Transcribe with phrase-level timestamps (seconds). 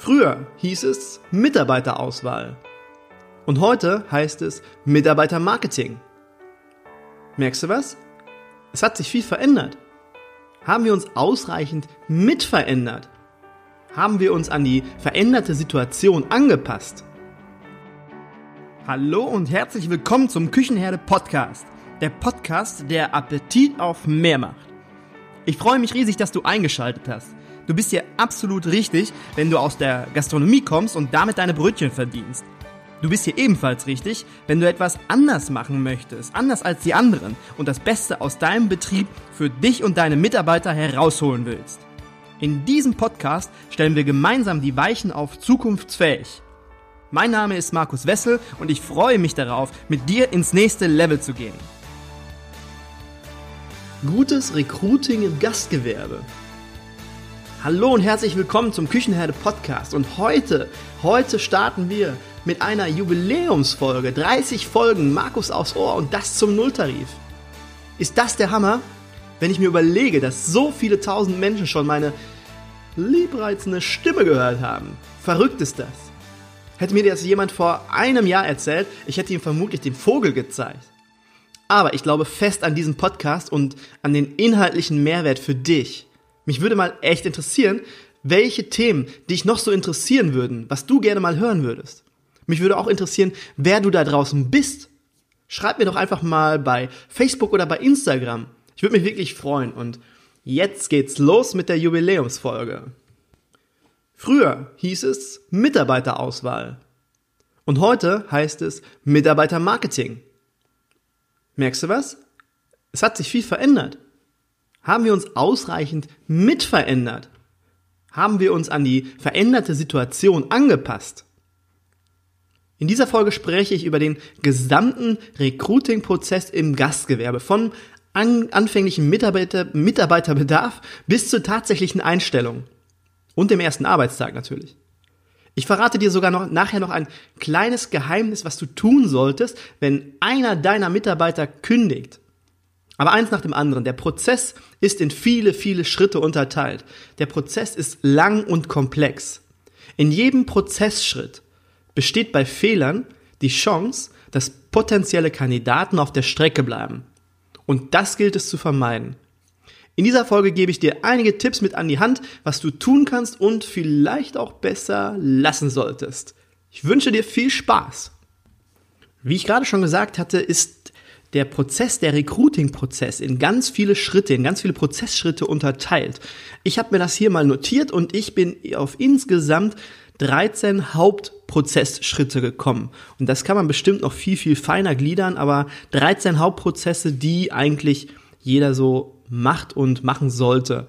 [0.00, 2.56] Früher hieß es Mitarbeiterauswahl.
[3.46, 5.98] Und heute heißt es Mitarbeitermarketing.
[7.36, 7.96] Merkst du was?
[8.72, 9.76] Es hat sich viel verändert.
[10.64, 13.08] Haben wir uns ausreichend mitverändert?
[13.96, 17.04] Haben wir uns an die veränderte Situation angepasst?
[18.86, 21.66] Hallo und herzlich willkommen zum Küchenherde Podcast.
[22.00, 24.68] Der Podcast, der Appetit auf mehr macht.
[25.44, 27.34] Ich freue mich riesig, dass du eingeschaltet hast.
[27.68, 31.90] Du bist hier absolut richtig, wenn du aus der Gastronomie kommst und damit deine Brötchen
[31.90, 32.42] verdienst.
[33.02, 37.36] Du bist hier ebenfalls richtig, wenn du etwas anders machen möchtest, anders als die anderen
[37.58, 41.80] und das Beste aus deinem Betrieb für dich und deine Mitarbeiter herausholen willst.
[42.40, 46.40] In diesem Podcast stellen wir gemeinsam die Weichen auf zukunftsfähig.
[47.10, 51.20] Mein Name ist Markus Wessel und ich freue mich darauf, mit dir ins nächste Level
[51.20, 51.54] zu gehen.
[54.06, 56.24] Gutes Recruiting im Gastgewerbe.
[57.64, 59.92] Hallo und herzlich willkommen zum Küchenherde Podcast.
[59.92, 60.68] Und heute,
[61.02, 64.12] heute starten wir mit einer Jubiläumsfolge.
[64.12, 67.08] 30 Folgen, Markus aufs Ohr und das zum Nulltarif.
[67.98, 68.80] Ist das der Hammer?
[69.40, 72.12] Wenn ich mir überlege, dass so viele tausend Menschen schon meine
[72.94, 74.96] liebreizende Stimme gehört haben.
[75.20, 75.88] Verrückt ist das.
[76.76, 80.86] Hätte mir das jemand vor einem Jahr erzählt, ich hätte ihm vermutlich den Vogel gezeigt.
[81.66, 86.07] Aber ich glaube fest an diesen Podcast und an den inhaltlichen Mehrwert für dich.
[86.48, 87.82] Mich würde mal echt interessieren,
[88.22, 92.04] welche Themen dich noch so interessieren würden, was du gerne mal hören würdest.
[92.46, 94.88] Mich würde auch interessieren, wer du da draußen bist.
[95.46, 98.46] Schreib mir doch einfach mal bei Facebook oder bei Instagram.
[98.76, 99.72] Ich würde mich wirklich freuen.
[99.72, 100.00] Und
[100.42, 102.92] jetzt geht's los mit der Jubiläumsfolge.
[104.14, 106.80] Früher hieß es Mitarbeiterauswahl.
[107.66, 110.22] Und heute heißt es Mitarbeitermarketing.
[111.56, 112.16] Merkst du was?
[112.92, 113.98] Es hat sich viel verändert.
[114.88, 117.28] Haben wir uns ausreichend mitverändert?
[118.10, 121.26] Haben wir uns an die veränderte Situation angepasst?
[122.78, 127.72] In dieser Folge spreche ich über den gesamten Recruiting-Prozess im Gastgewerbe, von
[128.14, 132.64] an, anfänglichem Mitarbeiter, Mitarbeiterbedarf bis zur tatsächlichen Einstellung.
[133.34, 134.74] Und dem ersten Arbeitstag natürlich.
[135.54, 140.14] Ich verrate dir sogar noch, nachher noch ein kleines Geheimnis, was du tun solltest, wenn
[140.20, 142.20] einer deiner Mitarbeiter kündigt.
[142.98, 143.84] Aber eins nach dem anderen.
[143.84, 146.84] Der Prozess ist in viele, viele Schritte unterteilt.
[147.18, 149.40] Der Prozess ist lang und komplex.
[149.96, 151.42] In jedem Prozessschritt
[151.94, 153.06] besteht bei Fehlern
[153.40, 157.04] die Chance, dass potenzielle Kandidaten auf der Strecke bleiben.
[157.66, 159.16] Und das gilt es zu vermeiden.
[159.94, 163.04] In dieser Folge gebe ich dir einige Tipps mit an die Hand, was du tun
[163.04, 166.34] kannst und vielleicht auch besser lassen solltest.
[166.70, 168.12] Ich wünsche dir viel Spaß.
[169.22, 170.77] Wie ich gerade schon gesagt hatte, ist
[171.34, 176.20] der Prozess, der Recruiting-Prozess in ganz viele Schritte, in ganz viele Prozessschritte unterteilt.
[176.64, 179.76] Ich habe mir das hier mal notiert und ich bin auf insgesamt
[180.18, 182.90] 13 Hauptprozessschritte gekommen.
[183.20, 188.08] Und das kann man bestimmt noch viel, viel feiner gliedern, aber 13 Hauptprozesse, die eigentlich
[188.40, 190.88] jeder so macht und machen sollte.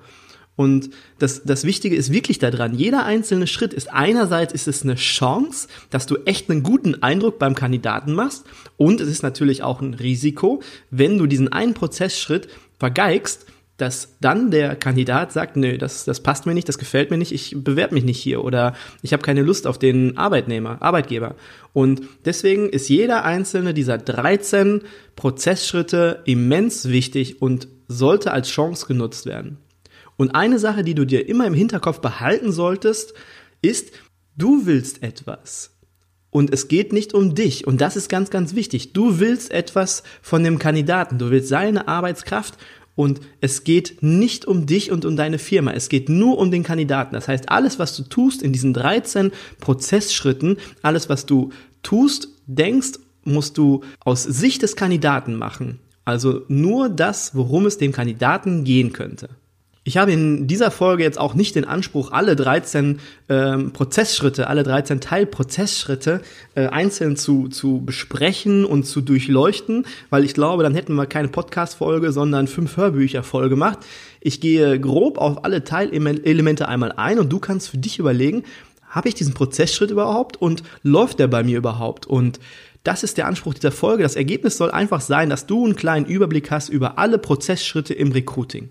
[0.59, 0.89] Und
[1.19, 5.69] das, das Wichtige ist wirklich daran, jeder einzelne Schritt ist einerseits ist es eine Chance,
[5.89, 8.43] dass du echt einen guten Eindruck beim Kandidaten machst
[8.75, 10.61] und es ist natürlich auch ein Risiko,
[10.91, 13.45] wenn du diesen einen Prozessschritt vergeigst,
[13.77, 17.31] dass dann der Kandidat sagt, nö, das, das passt mir nicht, das gefällt mir nicht,
[17.31, 21.35] ich bewerbe mich nicht hier oder ich habe keine Lust auf den Arbeitnehmer, Arbeitgeber.
[21.71, 24.81] Und deswegen ist jeder einzelne dieser 13
[25.15, 29.57] Prozessschritte immens wichtig und sollte als Chance genutzt werden.
[30.19, 33.13] Und eine Sache, die du dir immer im Hinterkopf behalten solltest,
[33.61, 33.93] ist,
[34.35, 35.77] du willst etwas.
[36.29, 37.65] Und es geht nicht um dich.
[37.65, 38.91] Und das ist ganz, ganz wichtig.
[38.91, 41.19] Du willst etwas von dem Kandidaten.
[41.19, 42.55] Du willst seine Arbeitskraft.
[42.95, 45.71] Und es geht nicht um dich und um deine Firma.
[45.71, 47.13] Es geht nur um den Kandidaten.
[47.13, 49.31] Das heißt, alles, was du tust in diesen 13
[49.61, 51.51] Prozessschritten, alles, was du
[51.81, 55.79] tust, denkst, musst du aus Sicht des Kandidaten machen.
[56.03, 59.29] Also nur das, worum es dem Kandidaten gehen könnte.
[59.89, 64.61] Ich habe in dieser Folge jetzt auch nicht den Anspruch, alle 13 ähm, Prozessschritte, alle
[64.61, 66.21] 13 Teilprozessschritte
[66.53, 71.29] äh, einzeln zu, zu besprechen und zu durchleuchten, weil ich glaube, dann hätten wir keine
[71.29, 73.79] Podcast-Folge, sondern fünf Hörbücher voll gemacht.
[74.21, 78.43] Ich gehe grob auf alle Teilelemente einmal ein und du kannst für dich überlegen,
[78.89, 82.05] habe ich diesen Prozessschritt überhaupt und läuft der bei mir überhaupt?
[82.05, 82.39] Und
[82.83, 84.03] das ist der Anspruch dieser Folge.
[84.03, 88.11] Das Ergebnis soll einfach sein, dass du einen kleinen Überblick hast über alle Prozessschritte im
[88.11, 88.69] Recruiting.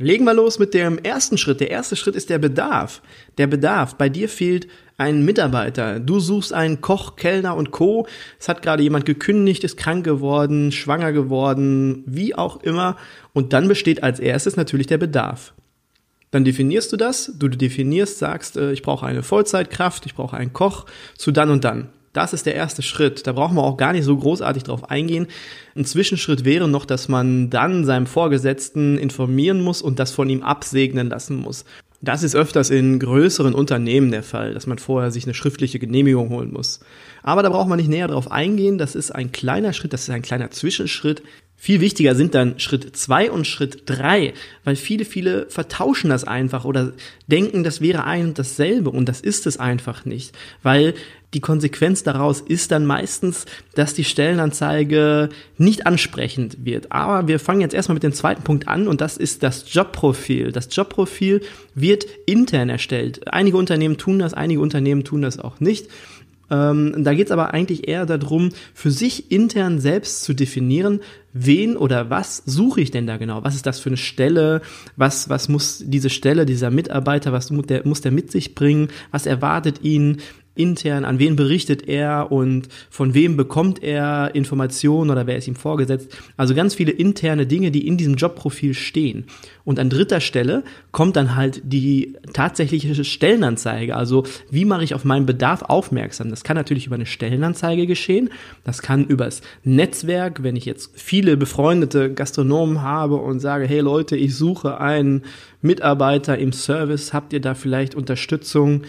[0.00, 1.58] Legen wir los mit dem ersten Schritt.
[1.60, 3.02] Der erste Schritt ist der Bedarf.
[3.36, 3.96] Der Bedarf.
[3.96, 5.98] Bei dir fehlt ein Mitarbeiter.
[5.98, 8.06] Du suchst einen Koch, Kellner und Co.
[8.38, 12.96] Es hat gerade jemand gekündigt, ist krank geworden, schwanger geworden, wie auch immer.
[13.32, 15.52] Und dann besteht als erstes natürlich der Bedarf.
[16.30, 20.52] Dann definierst du das, du definierst, sagst, äh, ich brauche eine Vollzeitkraft, ich brauche einen
[20.52, 20.86] Koch
[21.16, 21.88] zu dann und dann.
[22.12, 23.26] Das ist der erste Schritt.
[23.26, 25.26] Da brauchen wir auch gar nicht so großartig drauf eingehen.
[25.76, 30.42] Ein Zwischenschritt wäre noch, dass man dann seinem Vorgesetzten informieren muss und das von ihm
[30.42, 31.64] absegnen lassen muss.
[32.00, 36.28] Das ist öfters in größeren Unternehmen der Fall, dass man vorher sich eine schriftliche Genehmigung
[36.30, 36.80] holen muss.
[37.24, 38.78] Aber da braucht man nicht näher drauf eingehen.
[38.78, 41.22] Das ist ein kleiner Schritt, das ist ein kleiner Zwischenschritt.
[41.60, 44.32] Viel wichtiger sind dann Schritt zwei und Schritt drei,
[44.62, 46.92] weil viele, viele vertauschen das einfach oder
[47.26, 50.32] denken, das wäre ein und dasselbe und das ist es einfach nicht,
[50.62, 50.94] weil
[51.34, 53.44] die Konsequenz daraus ist dann meistens,
[53.74, 56.92] dass die Stellenanzeige nicht ansprechend wird.
[56.92, 60.52] Aber wir fangen jetzt erstmal mit dem zweiten Punkt an und das ist das Jobprofil.
[60.52, 61.42] Das Jobprofil
[61.74, 63.30] wird intern erstellt.
[63.32, 65.88] Einige Unternehmen tun das, einige Unternehmen tun das auch nicht.
[66.50, 71.00] Ähm, da geht es aber eigentlich eher darum, für sich intern selbst zu definieren,
[71.32, 73.44] wen oder was suche ich denn da genau?
[73.44, 74.62] Was ist das für eine Stelle?
[74.96, 78.88] Was, was muss diese Stelle, dieser Mitarbeiter, was muss der, muss der mit sich bringen?
[79.10, 80.18] Was erwartet ihn?
[80.58, 85.56] Intern, an wen berichtet er und von wem bekommt er Informationen oder wer ist ihm
[85.56, 86.14] vorgesetzt.
[86.36, 89.24] Also ganz viele interne Dinge, die in diesem Jobprofil stehen.
[89.64, 93.96] Und an dritter Stelle kommt dann halt die tatsächliche Stellenanzeige.
[93.96, 96.30] Also wie mache ich auf meinen Bedarf aufmerksam?
[96.30, 98.30] Das kann natürlich über eine Stellenanzeige geschehen.
[98.64, 104.16] Das kann übers Netzwerk, wenn ich jetzt viele befreundete Gastronomen habe und sage, hey Leute,
[104.16, 105.22] ich suche einen
[105.60, 108.82] Mitarbeiter im Service, habt ihr da vielleicht Unterstützung?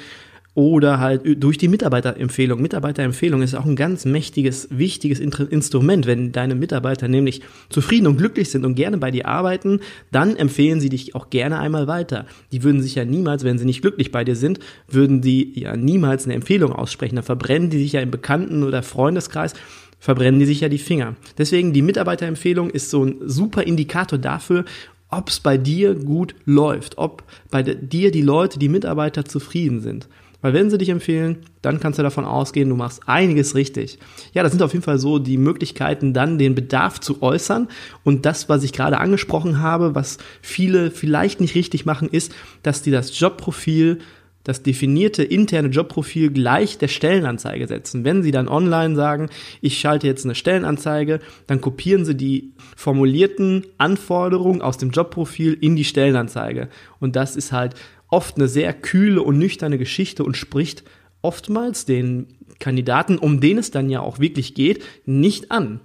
[0.60, 2.62] Oder halt durch die Mitarbeiterempfehlung.
[2.62, 6.06] Mitarbeiterempfehlung ist auch ein ganz mächtiges, wichtiges Instrument.
[6.06, 9.80] Wenn deine Mitarbeiter nämlich zufrieden und glücklich sind und gerne bei dir arbeiten,
[10.12, 12.26] dann empfehlen sie dich auch gerne einmal weiter.
[12.52, 14.60] Die würden sich ja niemals, wenn sie nicht glücklich bei dir sind,
[14.90, 17.16] würden die ja niemals eine Empfehlung aussprechen.
[17.16, 19.54] Dann verbrennen die sich ja im Bekannten- oder Freundeskreis
[20.02, 21.16] verbrennen die sich ja die Finger.
[21.38, 24.64] Deswegen die Mitarbeiterempfehlung ist so ein super Indikator dafür,
[25.10, 30.08] ob es bei dir gut läuft, ob bei dir die Leute, die Mitarbeiter zufrieden sind.
[30.42, 34.00] Weil wenn sie dich empfehlen, dann kannst du davon ausgehen, du machst einiges richtig.
[34.34, 37.68] Ja, das sind auf jeden Fall so die Möglichkeiten, dann den Bedarf zu äußern.
[38.04, 42.34] Und das, was ich gerade angesprochen habe, was viele vielleicht nicht richtig machen, ist,
[42.64, 44.00] dass die das Jobprofil
[44.44, 48.06] das definierte interne Jobprofil gleich der Stellenanzeige setzen.
[48.06, 49.30] Wenn Sie dann online sagen,
[49.62, 55.76] ich schalte jetzt eine Stellenanzeige, dann kopieren Sie die formulierten Anforderungen aus dem Jobprofil in
[55.76, 56.70] die Stellenanzeige.
[57.00, 57.76] Und das ist halt
[58.10, 60.84] oft eine sehr kühle und nüchterne Geschichte und spricht
[61.22, 62.28] oftmals den
[62.60, 65.82] Kandidaten, um den es dann ja auch wirklich geht, nicht an.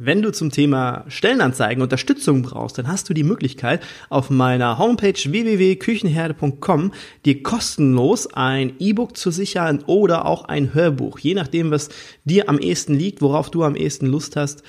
[0.00, 5.12] Wenn du zum Thema Stellenanzeigen Unterstützung brauchst, dann hast du die Möglichkeit, auf meiner Homepage
[5.12, 6.92] www.küchenherde.com
[7.24, 11.88] dir kostenlos ein E-Book zu sichern oder auch ein Hörbuch, je nachdem, was
[12.24, 14.62] dir am ehesten liegt, worauf du am ehesten Lust hast.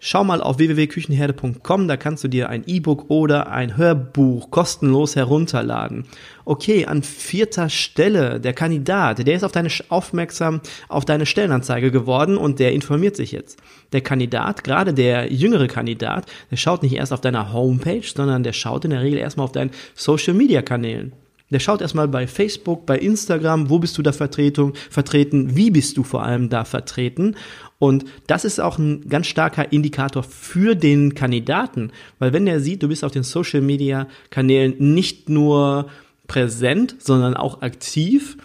[0.00, 6.04] Schau mal auf www.küchenherde.com, da kannst du dir ein E-Book oder ein Hörbuch kostenlos herunterladen.
[6.44, 12.36] Okay, an vierter Stelle der Kandidat, der ist auf deine aufmerksam auf deine Stellenanzeige geworden
[12.36, 13.58] und der informiert sich jetzt.
[13.90, 18.52] Der Kandidat, gerade der jüngere Kandidat, der schaut nicht erst auf deiner Homepage, sondern der
[18.52, 21.12] schaut in der Regel erstmal auf deinen Social Media Kanälen.
[21.50, 25.96] Der schaut erstmal bei Facebook, bei Instagram, wo bist du da Vertretung, vertreten, wie bist
[25.96, 27.36] du vor allem da vertreten.
[27.78, 32.82] Und das ist auch ein ganz starker Indikator für den Kandidaten, weil wenn er sieht,
[32.82, 35.88] du bist auf den Social Media Kanälen nicht nur
[36.26, 38.36] präsent, sondern auch aktiv,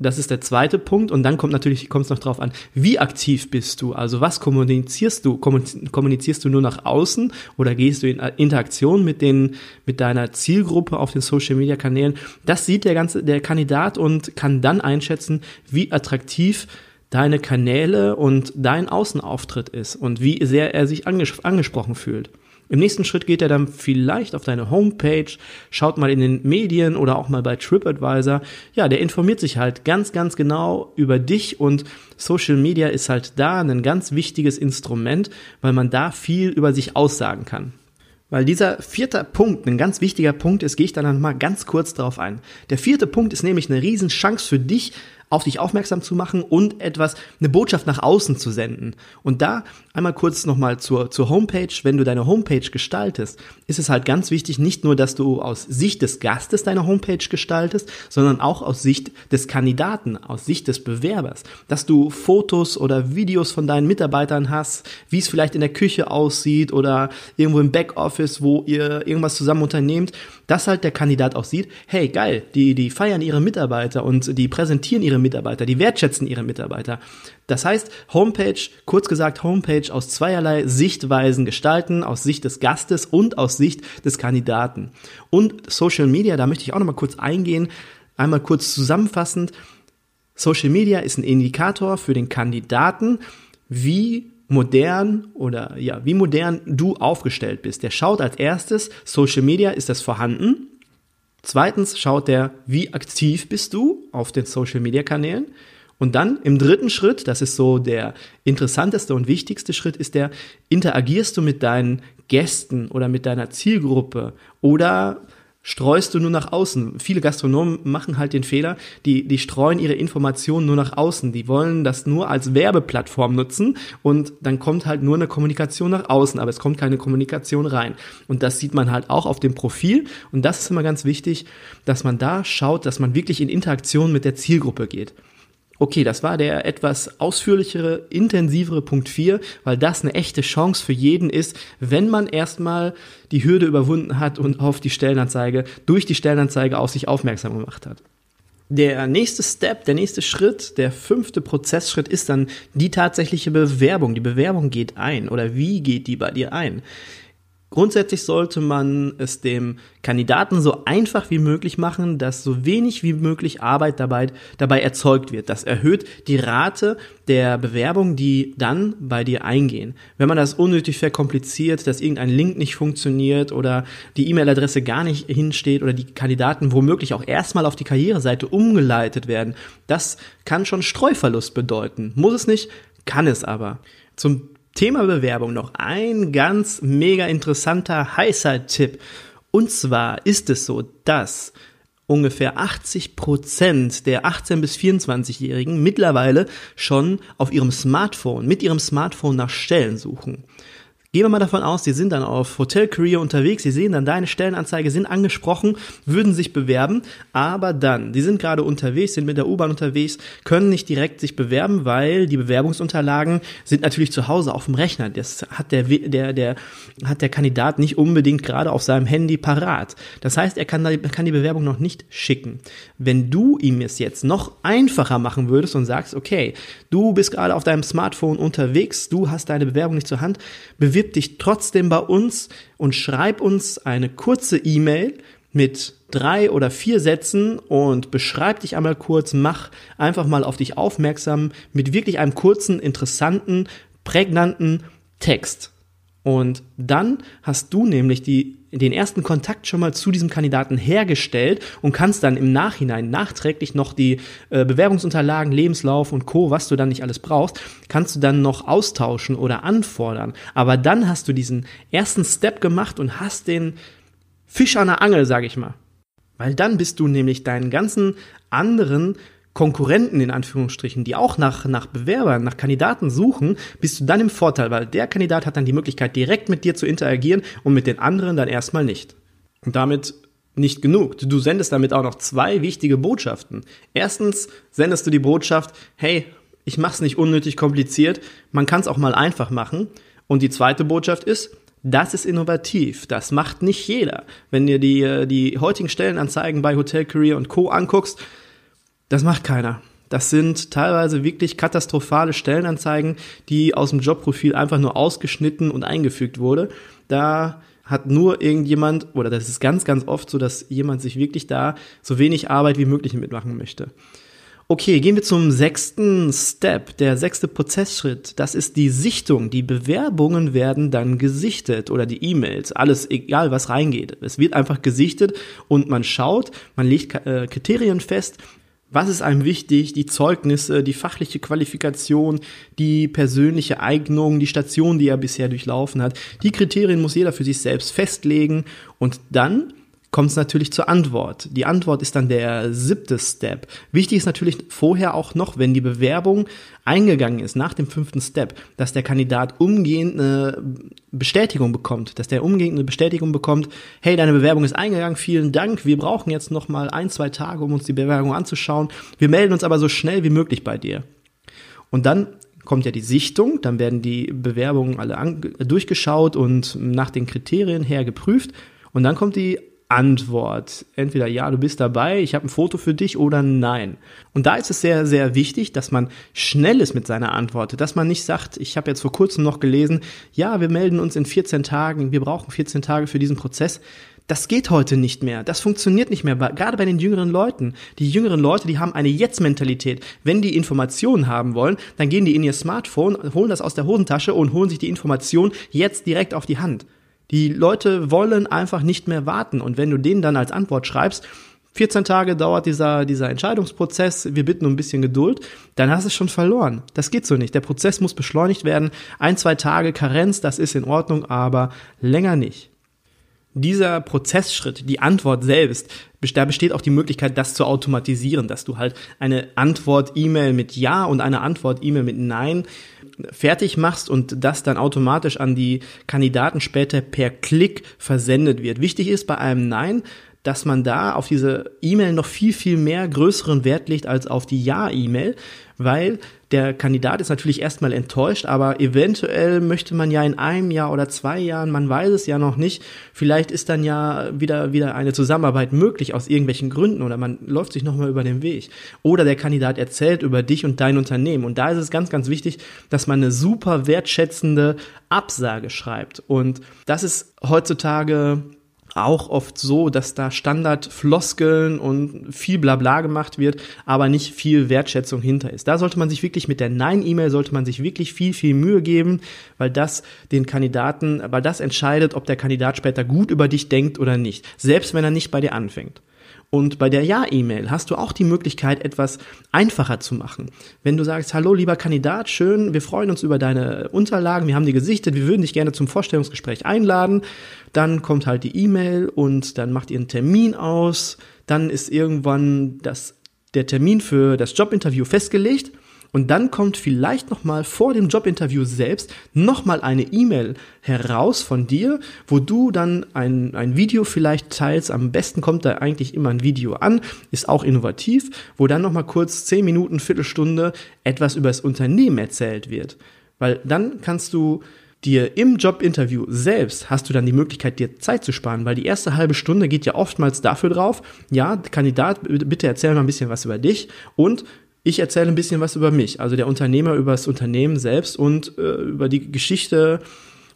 [0.00, 1.12] das ist der zweite Punkt.
[1.12, 3.92] Und dann kommt natürlich, kommt es noch drauf an, wie aktiv bist du?
[3.92, 5.36] Also was kommunizierst du?
[5.36, 10.98] Kommunizierst du nur nach außen oder gehst du in Interaktion mit den, mit deiner Zielgruppe
[10.98, 12.14] auf den Social Media Kanälen?
[12.44, 16.66] Das sieht der ganze, der Kandidat und kann dann einschätzen, wie attraktiv
[17.10, 22.30] deine Kanäle und dein Außenauftritt ist und wie sehr er sich anges angesprochen fühlt.
[22.70, 25.26] Im nächsten Schritt geht er dann vielleicht auf deine Homepage,
[25.70, 28.42] schaut mal in den Medien oder auch mal bei TripAdvisor.
[28.74, 31.82] Ja, der informiert sich halt ganz, ganz genau über dich und
[32.16, 36.94] Social Media ist halt da ein ganz wichtiges Instrument, weil man da viel über sich
[36.94, 37.72] aussagen kann.
[38.30, 41.94] Weil dieser vierte Punkt ein ganz wichtiger Punkt ist, gehe ich dann mal ganz kurz
[41.94, 42.40] darauf ein.
[42.70, 44.92] Der vierte Punkt ist nämlich eine Riesenchance für dich,
[45.30, 48.96] auf dich aufmerksam zu machen und etwas, eine Botschaft nach außen zu senden.
[49.22, 49.62] Und da
[49.94, 51.72] einmal kurz nochmal zur, zur Homepage.
[51.84, 55.62] Wenn du deine Homepage gestaltest, ist es halt ganz wichtig, nicht nur, dass du aus
[55.62, 60.82] Sicht des Gastes deine Homepage gestaltest, sondern auch aus Sicht des Kandidaten, aus Sicht des
[60.82, 61.44] Bewerbers.
[61.68, 66.10] Dass du Fotos oder Videos von deinen Mitarbeitern hast, wie es vielleicht in der Küche
[66.10, 70.10] aussieht oder irgendwo im Backoffice, wo ihr irgendwas zusammen unternehmt,
[70.50, 74.48] dass halt der Kandidat auch sieht, hey, geil, die, die feiern ihre Mitarbeiter und die
[74.48, 76.98] präsentieren ihre Mitarbeiter, die wertschätzen ihre Mitarbeiter.
[77.46, 83.38] Das heißt, Homepage, kurz gesagt, Homepage aus zweierlei Sichtweisen gestalten, aus Sicht des Gastes und
[83.38, 84.90] aus Sicht des Kandidaten.
[85.30, 87.68] Und Social Media, da möchte ich auch nochmal kurz eingehen,
[88.16, 89.52] einmal kurz zusammenfassend.
[90.34, 93.20] Social Media ist ein Indikator für den Kandidaten,
[93.68, 97.82] wie modern oder ja, wie modern du aufgestellt bist.
[97.82, 100.68] Der schaut als erstes, Social Media, ist das vorhanden?
[101.42, 105.46] Zweitens schaut er, wie aktiv bist du auf den Social Media Kanälen?
[105.98, 108.14] Und dann im dritten Schritt, das ist so der
[108.44, 110.30] interessanteste und wichtigste Schritt, ist der,
[110.68, 115.20] interagierst du mit deinen Gästen oder mit deiner Zielgruppe oder
[115.62, 116.98] streust du nur nach außen.
[116.98, 121.32] Viele Gastronomen machen halt den Fehler, die, die streuen ihre Informationen nur nach außen.
[121.32, 126.08] Die wollen das nur als Werbeplattform nutzen und dann kommt halt nur eine Kommunikation nach
[126.08, 127.94] außen, aber es kommt keine Kommunikation rein.
[128.26, 131.44] Und das sieht man halt auch auf dem Profil und das ist immer ganz wichtig,
[131.84, 135.14] dass man da schaut, dass man wirklich in Interaktion mit der Zielgruppe geht.
[135.80, 140.92] Okay, das war der etwas ausführlichere, intensivere Punkt 4, weil das eine echte Chance für
[140.92, 142.92] jeden ist, wenn man erstmal
[143.32, 147.86] die Hürde überwunden hat und auf die Stellenanzeige, durch die Stellenanzeige auf sich aufmerksam gemacht
[147.86, 148.02] hat.
[148.68, 154.14] Der nächste Step, der nächste Schritt, der fünfte Prozessschritt ist dann die tatsächliche Bewerbung.
[154.14, 156.82] Die Bewerbung geht ein oder wie geht die bei dir ein?
[157.70, 163.12] Grundsätzlich sollte man es dem Kandidaten so einfach wie möglich machen, dass so wenig wie
[163.12, 164.26] möglich Arbeit dabei,
[164.58, 165.48] dabei erzeugt wird.
[165.48, 166.96] Das erhöht die Rate
[167.28, 169.94] der Bewerbungen, die dann bei dir eingehen.
[170.18, 173.84] Wenn man das unnötig verkompliziert, dass irgendein Link nicht funktioniert oder
[174.16, 179.28] die E-Mail-Adresse gar nicht hinsteht oder die Kandidaten womöglich auch erstmal auf die Karriereseite umgeleitet
[179.28, 179.54] werden,
[179.86, 182.12] das kann schon Streuverlust bedeuten.
[182.16, 182.68] Muss es nicht,
[183.04, 183.78] kann es aber.
[184.16, 189.00] Zum Thema Bewerbung noch ein ganz mega interessanter, heißer Tipp.
[189.50, 191.52] Und zwar ist es so, dass
[192.06, 196.46] ungefähr 80 Prozent der 18 bis 24-Jährigen mittlerweile
[196.76, 200.44] schon auf ihrem Smartphone, mit ihrem Smartphone nach Stellen suchen.
[201.12, 204.04] Gehen wir mal davon aus, Sie sind dann auf Hotel Career unterwegs, Sie sehen dann
[204.04, 205.76] deine Stellenanzeige, sind angesprochen,
[206.06, 207.02] würden sich bewerben,
[207.32, 211.34] aber dann, die sind gerade unterwegs, sind mit der U-Bahn unterwegs, können nicht direkt sich
[211.34, 215.10] bewerben, weil die Bewerbungsunterlagen sind natürlich zu Hause auf dem Rechner.
[215.10, 216.54] Das hat der, der, der,
[217.04, 219.96] hat der Kandidat nicht unbedingt gerade auf seinem Handy parat.
[220.20, 222.60] Das heißt, er kann, kann die Bewerbung noch nicht schicken.
[222.98, 226.54] Wenn du ihm es jetzt noch einfacher machen würdest und sagst, okay,
[226.90, 230.38] du bist gerade auf deinem Smartphone unterwegs, du hast deine Bewerbung nicht zur Hand,
[230.78, 235.16] bewirb bewirb dich trotzdem bei uns und schreib uns eine kurze E-Mail
[235.50, 240.76] mit drei oder vier Sätzen und beschreib dich einmal kurz, mach einfach mal auf dich
[240.76, 243.66] aufmerksam mit wirklich einem kurzen, interessanten,
[244.04, 244.82] prägnanten
[245.20, 245.72] Text.
[246.22, 251.64] Und dann hast du nämlich die, den ersten Kontakt schon mal zu diesem Kandidaten hergestellt
[251.82, 256.76] und kannst dann im Nachhinein nachträglich noch die äh, Bewerbungsunterlagen, Lebenslauf und Co., was du
[256.76, 260.34] dann nicht alles brauchst, kannst du dann noch austauschen oder anfordern.
[260.54, 263.74] Aber dann hast du diesen ersten Step gemacht und hast den
[264.46, 265.74] Fisch an der Angel, sag ich mal.
[266.38, 268.14] Weil dann bist du nämlich deinen ganzen
[268.50, 269.16] anderen
[269.52, 274.30] Konkurrenten in Anführungsstrichen, die auch nach, nach Bewerbern, nach Kandidaten suchen, bist du dann im
[274.30, 277.86] Vorteil, weil der Kandidat hat dann die Möglichkeit, direkt mit dir zu interagieren und mit
[277.86, 279.16] den anderen dann erstmal nicht.
[279.64, 280.14] Und damit
[280.54, 281.18] nicht genug.
[281.18, 283.64] Du sendest damit auch noch zwei wichtige Botschaften.
[283.94, 286.26] Erstens sendest du die Botschaft, hey,
[286.64, 288.20] ich mach's nicht unnötig kompliziert,
[288.52, 289.88] man kann es auch mal einfach machen.
[290.26, 293.06] Und die zweite Botschaft ist, das ist innovativ.
[293.06, 294.24] Das macht nicht jeder.
[294.50, 297.68] Wenn dir die, äh, die heutigen Stellenanzeigen bei Hotel Career und Co.
[297.70, 298.20] anguckst,
[299.10, 299.82] das macht keiner.
[300.08, 303.16] Das sind teilweise wirklich katastrophale Stellenanzeigen,
[303.48, 306.70] die aus dem Jobprofil einfach nur ausgeschnitten und eingefügt wurde.
[307.06, 311.46] Da hat nur irgendjemand, oder das ist ganz, ganz oft so, dass jemand sich wirklich
[311.46, 313.88] da so wenig Arbeit wie möglich mitmachen möchte.
[314.66, 318.38] Okay, gehen wir zum sechsten Step, der sechste Prozessschritt.
[318.38, 319.50] Das ist die Sichtung.
[319.50, 324.18] Die Bewerbungen werden dann gesichtet oder die E-Mails, alles egal was reingeht.
[324.20, 325.36] Es wird einfach gesichtet
[325.66, 328.38] und man schaut, man legt äh, Kriterien fest,
[328.90, 329.92] was ist einem wichtig?
[329.92, 332.40] Die Zeugnisse, die fachliche Qualifikation,
[332.78, 336.18] die persönliche Eignung, die Station, die er bisher durchlaufen hat.
[336.42, 338.64] Die Kriterien muss jeder für sich selbst festlegen
[338.98, 339.72] und dann
[340.10, 341.48] kommt es natürlich zur Antwort.
[341.52, 343.68] Die Antwort ist dann der siebte Step.
[343.92, 346.46] Wichtig ist natürlich vorher auch noch, wenn die Bewerbung
[346.84, 350.62] eingegangen ist, nach dem fünften Step, dass der Kandidat umgehend eine
[351.12, 353.68] Bestätigung bekommt, dass der umgehend eine Bestätigung bekommt,
[354.00, 357.62] hey, deine Bewerbung ist eingegangen, vielen Dank, wir brauchen jetzt noch mal ein, zwei Tage,
[357.62, 358.88] um uns die Bewerbung anzuschauen.
[359.18, 361.04] Wir melden uns aber so schnell wie möglich bei dir.
[361.90, 362.28] Und dann
[362.64, 368.04] kommt ja die Sichtung, dann werden die Bewerbungen alle durchgeschaut und nach den Kriterien her
[368.04, 368.50] geprüft
[368.92, 369.58] und dann kommt die
[369.90, 370.86] Antwort.
[370.94, 373.96] Entweder ja, du bist dabei, ich habe ein Foto für dich oder nein.
[374.32, 377.96] Und da ist es sehr, sehr wichtig, dass man schnell ist mit seiner Antwort, dass
[377.96, 380.00] man nicht sagt, ich habe jetzt vor kurzem noch gelesen,
[380.32, 383.80] ja, wir melden uns in 14 Tagen, wir brauchen 14 Tage für diesen Prozess.
[384.28, 385.42] Das geht heute nicht mehr.
[385.42, 386.36] Das funktioniert nicht mehr.
[386.36, 387.74] Gerade bei den jüngeren Leuten.
[387.98, 390.04] Die jüngeren Leute, die haben eine Jetzt-Mentalität.
[390.22, 393.86] Wenn die Informationen haben wollen, dann gehen die in ihr Smartphone, holen das aus der
[393.86, 396.86] Hosentasche und holen sich die Information jetzt direkt auf die Hand.
[397.30, 399.60] Die Leute wollen einfach nicht mehr warten.
[399.60, 401.26] Und wenn du denen dann als Antwort schreibst,
[401.74, 405.40] 14 Tage dauert dieser, dieser Entscheidungsprozess, wir bitten um ein bisschen Geduld,
[405.76, 406.82] dann hast du es schon verloren.
[406.94, 407.54] Das geht so nicht.
[407.54, 408.90] Der Prozess muss beschleunigt werden.
[409.18, 411.70] Ein, zwei Tage Karenz, das ist in Ordnung, aber
[412.00, 412.69] länger nicht
[413.54, 415.90] dieser Prozessschritt, die Antwort selbst,
[416.34, 421.04] da besteht auch die Möglichkeit, das zu automatisieren, dass du halt eine Antwort-E-Mail mit Ja
[421.04, 422.64] und eine Antwort-E-Mail mit Nein
[423.32, 428.80] fertig machst und das dann automatisch an die Kandidaten später per Klick versendet wird.
[428.80, 430.02] Wichtig ist bei einem Nein,
[430.42, 434.46] dass man da auf diese E-Mail noch viel, viel mehr größeren Wert legt als auf
[434.46, 435.36] die Ja-E-Mail,
[435.82, 436.18] weil
[436.50, 441.08] der Kandidat ist natürlich erstmal enttäuscht, aber eventuell möchte man ja in einem Jahr oder
[441.08, 442.82] zwei Jahren, man weiß es ja noch nicht,
[443.14, 447.72] vielleicht ist dann ja wieder, wieder eine Zusammenarbeit möglich aus irgendwelchen Gründen oder man läuft
[447.72, 448.68] sich nochmal über den Weg.
[449.02, 451.44] Oder der Kandidat erzählt über dich und dein Unternehmen.
[451.44, 452.58] Und da ist es ganz, ganz wichtig,
[452.90, 454.76] dass man eine super wertschätzende
[455.08, 456.22] Absage schreibt.
[456.26, 458.42] Und das ist heutzutage
[458.94, 465.22] auch oft so, dass da Standardfloskeln und viel Blabla gemacht wird, aber nicht viel Wertschätzung
[465.22, 465.68] hinter ist.
[465.68, 468.82] Da sollte man sich wirklich mit der Nein-E-Mail sollte man sich wirklich viel, viel Mühe
[468.82, 469.20] geben,
[469.58, 473.98] weil das den Kandidaten, weil das entscheidet, ob der Kandidat später gut über dich denkt
[473.98, 474.46] oder nicht.
[474.56, 476.00] Selbst wenn er nicht bei dir anfängt.
[476.52, 479.18] Und bei der Ja-E-Mail hast du auch die Möglichkeit, etwas
[479.52, 480.50] einfacher zu machen.
[480.82, 484.66] Wenn du sagst, hallo lieber Kandidat, schön, wir freuen uns über deine Unterlagen, wir haben
[484.66, 487.22] die gesichtet, wir würden dich gerne zum Vorstellungsgespräch einladen,
[487.72, 492.78] dann kommt halt die E-Mail und dann macht ihr einen Termin aus, dann ist irgendwann
[492.78, 493.14] das,
[493.54, 495.70] der Termin für das Jobinterview festgelegt
[496.12, 501.42] und dann kommt vielleicht noch mal vor dem Jobinterview selbst noch mal eine E-Mail heraus
[501.42, 504.90] von dir, wo du dann ein, ein Video vielleicht teilst.
[504.90, 507.00] Am besten kommt da eigentlich immer ein Video an,
[507.30, 510.72] ist auch innovativ, wo dann noch mal kurz zehn Minuten, Viertelstunde
[511.04, 512.96] etwas über das Unternehmen erzählt wird.
[513.38, 514.62] Weil dann kannst du
[515.04, 518.84] dir im Jobinterview selbst hast du dann die Möglichkeit, dir Zeit zu sparen, weil die
[518.84, 523.30] erste halbe Stunde geht ja oftmals dafür drauf, ja, Kandidat, bitte erzähl mal ein bisschen
[523.30, 524.44] was über dich und
[524.82, 528.56] ich erzähle ein bisschen was über mich, also der Unternehmer über das Unternehmen selbst und
[528.58, 530.00] äh, über die Geschichte.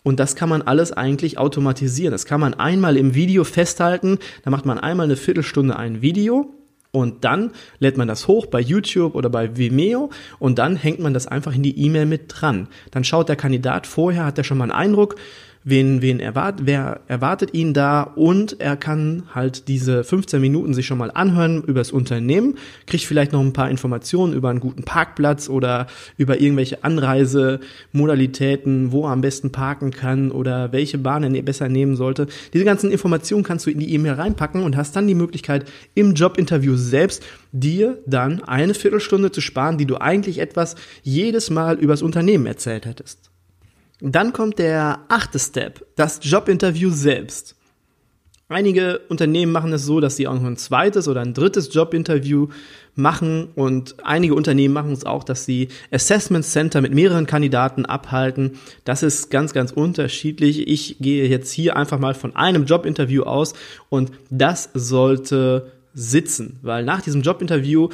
[0.03, 2.13] Und das kann man alles eigentlich automatisieren.
[2.13, 4.19] Das kann man einmal im Video festhalten.
[4.45, 6.53] Da macht man einmal eine Viertelstunde ein Video
[6.95, 11.13] und dann lädt man das hoch bei YouTube oder bei Vimeo und dann hängt man
[11.13, 12.69] das einfach in die E-Mail mit dran.
[12.93, 15.17] Dann schaut der Kandidat vorher, hat er schon mal einen Eindruck,
[15.64, 20.87] wen, wen erwartet, wer erwartet ihn da und er kann halt diese 15 Minuten sich
[20.87, 24.85] schon mal anhören über das Unternehmen, kriegt vielleicht noch ein paar Informationen über einen guten
[24.85, 25.87] Parkplatz oder
[26.18, 31.96] über irgendwelche Anreisemodalitäten, wo er am besten parken kann oder welche Bahn er besser nehmen
[31.96, 32.29] sollte.
[32.53, 36.12] Diese ganzen Informationen kannst du in die E-Mail reinpacken und hast dann die Möglichkeit im
[36.14, 42.03] Jobinterview selbst dir dann eine Viertelstunde zu sparen, die du eigentlich etwas jedes Mal übers
[42.03, 43.34] Unternehmen erzählt hättest.
[44.07, 47.57] Dann kommt der achte Step, das Jobinterview selbst.
[48.51, 52.49] Einige Unternehmen machen es so, dass sie auch noch ein zweites oder ein drittes Jobinterview
[52.95, 58.59] machen und einige Unternehmen machen es auch, dass sie Assessment Center mit mehreren Kandidaten abhalten.
[58.85, 60.69] Das ist ganz, ganz unterschiedlich.
[60.69, 63.55] Ich gehe jetzt hier einfach mal von einem Jobinterview aus
[63.88, 67.88] und das sollte sitzen, weil nach diesem Jobinterview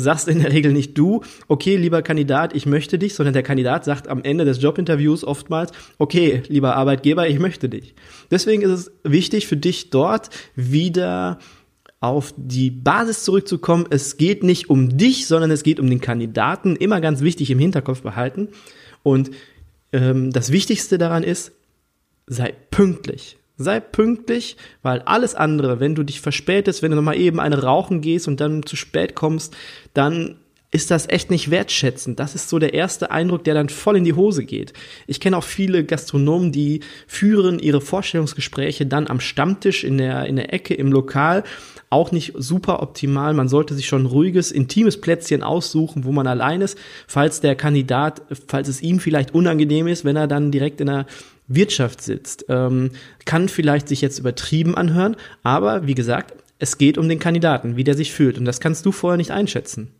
[0.00, 3.84] sagst in der Regel nicht du, okay, lieber Kandidat, ich möchte dich, sondern der Kandidat
[3.84, 7.94] sagt am Ende des Jobinterviews oftmals, okay, lieber Arbeitgeber, ich möchte dich.
[8.30, 11.38] Deswegen ist es wichtig für dich dort wieder
[12.00, 13.86] auf die Basis zurückzukommen.
[13.90, 16.74] Es geht nicht um dich, sondern es geht um den Kandidaten.
[16.74, 18.48] Immer ganz wichtig im Hinterkopf behalten.
[19.04, 19.30] Und
[19.92, 21.52] ähm, das Wichtigste daran ist,
[22.26, 23.36] sei pünktlich.
[23.62, 28.00] Sei pünktlich, weil alles andere, wenn du dich verspätest, wenn du nochmal eben eine rauchen
[28.00, 29.56] gehst und dann zu spät kommst,
[29.94, 30.36] dann
[30.72, 32.18] ist das echt nicht wertschätzend.
[32.18, 34.72] Das ist so der erste Eindruck, der dann voll in die Hose geht.
[35.06, 40.36] Ich kenne auch viele Gastronomen, die führen ihre Vorstellungsgespräche dann am Stammtisch in der, in
[40.36, 41.44] der Ecke im Lokal.
[41.90, 43.34] Auch nicht super optimal.
[43.34, 47.54] Man sollte sich schon ein ruhiges, intimes Plätzchen aussuchen, wo man allein ist, falls der
[47.54, 51.04] Kandidat, falls es ihm vielleicht unangenehm ist, wenn er dann direkt in der
[51.54, 52.46] Wirtschaft sitzt.
[52.48, 52.90] Ähm,
[53.24, 57.84] kann vielleicht sich jetzt übertrieben anhören, aber wie gesagt, es geht um den Kandidaten, wie
[57.84, 59.92] der sich fühlt und das kannst du vorher nicht einschätzen.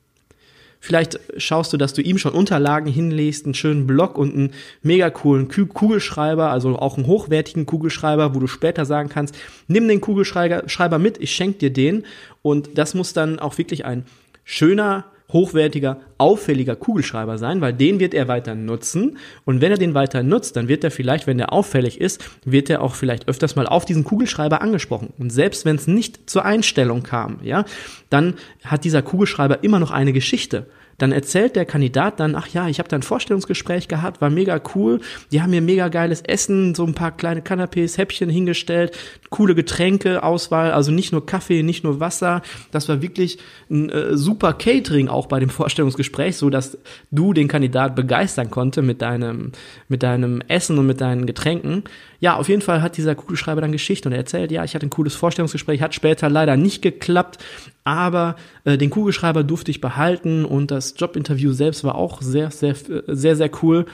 [0.84, 4.50] Vielleicht schaust du, dass du ihm schon Unterlagen hinlegst, einen schönen Blog und einen
[4.82, 9.36] mega coolen Kugelschreiber, also auch einen hochwertigen Kugelschreiber, wo du später sagen kannst,
[9.68, 12.04] nimm den Kugelschreiber mit, ich schenke dir den.
[12.42, 14.06] Und das muss dann auch wirklich ein
[14.42, 19.18] schöner, hochwertiger, auffälliger Kugelschreiber sein, weil den wird er weiter nutzen.
[19.44, 22.70] Und wenn er den weiter nutzt, dann wird er vielleicht, wenn der auffällig ist, wird
[22.70, 25.12] er auch vielleicht öfters mal auf diesen Kugelschreiber angesprochen.
[25.18, 27.64] Und selbst wenn es nicht zur Einstellung kam, ja,
[28.10, 30.66] dann hat dieser Kugelschreiber immer noch eine Geschichte
[31.02, 34.60] dann erzählt der Kandidat dann, ach ja, ich habe da ein Vorstellungsgespräch gehabt, war mega
[34.76, 35.00] cool,
[35.32, 38.96] die haben mir mega geiles Essen, so ein paar kleine Canapés, Häppchen hingestellt,
[39.28, 43.38] coole Getränke, Auswahl, also nicht nur Kaffee, nicht nur Wasser, das war wirklich
[43.68, 46.78] ein äh, super Catering auch bei dem Vorstellungsgespräch, so dass
[47.10, 49.50] du den Kandidat begeistern konnte mit deinem
[49.88, 51.82] mit deinem Essen und mit deinen Getränken.
[52.22, 54.86] Ja, auf jeden Fall hat dieser Kugelschreiber dann Geschichte und er erzählt, ja, ich hatte
[54.86, 57.38] ein cooles Vorstellungsgespräch, hat später leider nicht geklappt,
[57.82, 62.76] aber äh, den Kugelschreiber durfte ich behalten und das Jobinterview selbst war auch sehr, sehr,
[63.08, 63.86] sehr, sehr cool.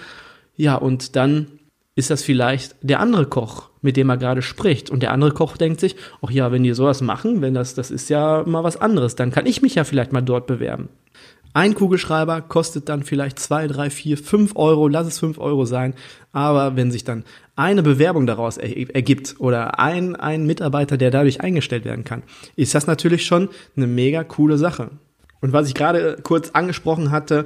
[0.57, 1.47] Ja, und dann
[1.95, 4.91] ist das vielleicht der andere Koch, mit dem er gerade spricht.
[4.91, 7.91] Und der andere Koch denkt sich, ach ja, wenn die sowas machen, wenn das, das
[7.91, 10.91] ist ja mal was anderes, dann kann ich mich ja vielleicht mal dort bewerben.
[11.55, 15.95] Ein Kugelschreiber kostet dann vielleicht zwei, drei, vier, fünf Euro, lass es fünf Euro sein.
[16.31, 17.25] Aber wenn sich dann
[17.59, 22.23] eine Bewerbung daraus ergibt oder ein, ein Mitarbeiter, der dadurch eingestellt werden kann,
[22.55, 24.91] ist das natürlich schon eine mega coole Sache.
[25.41, 27.45] Und was ich gerade kurz angesprochen hatte,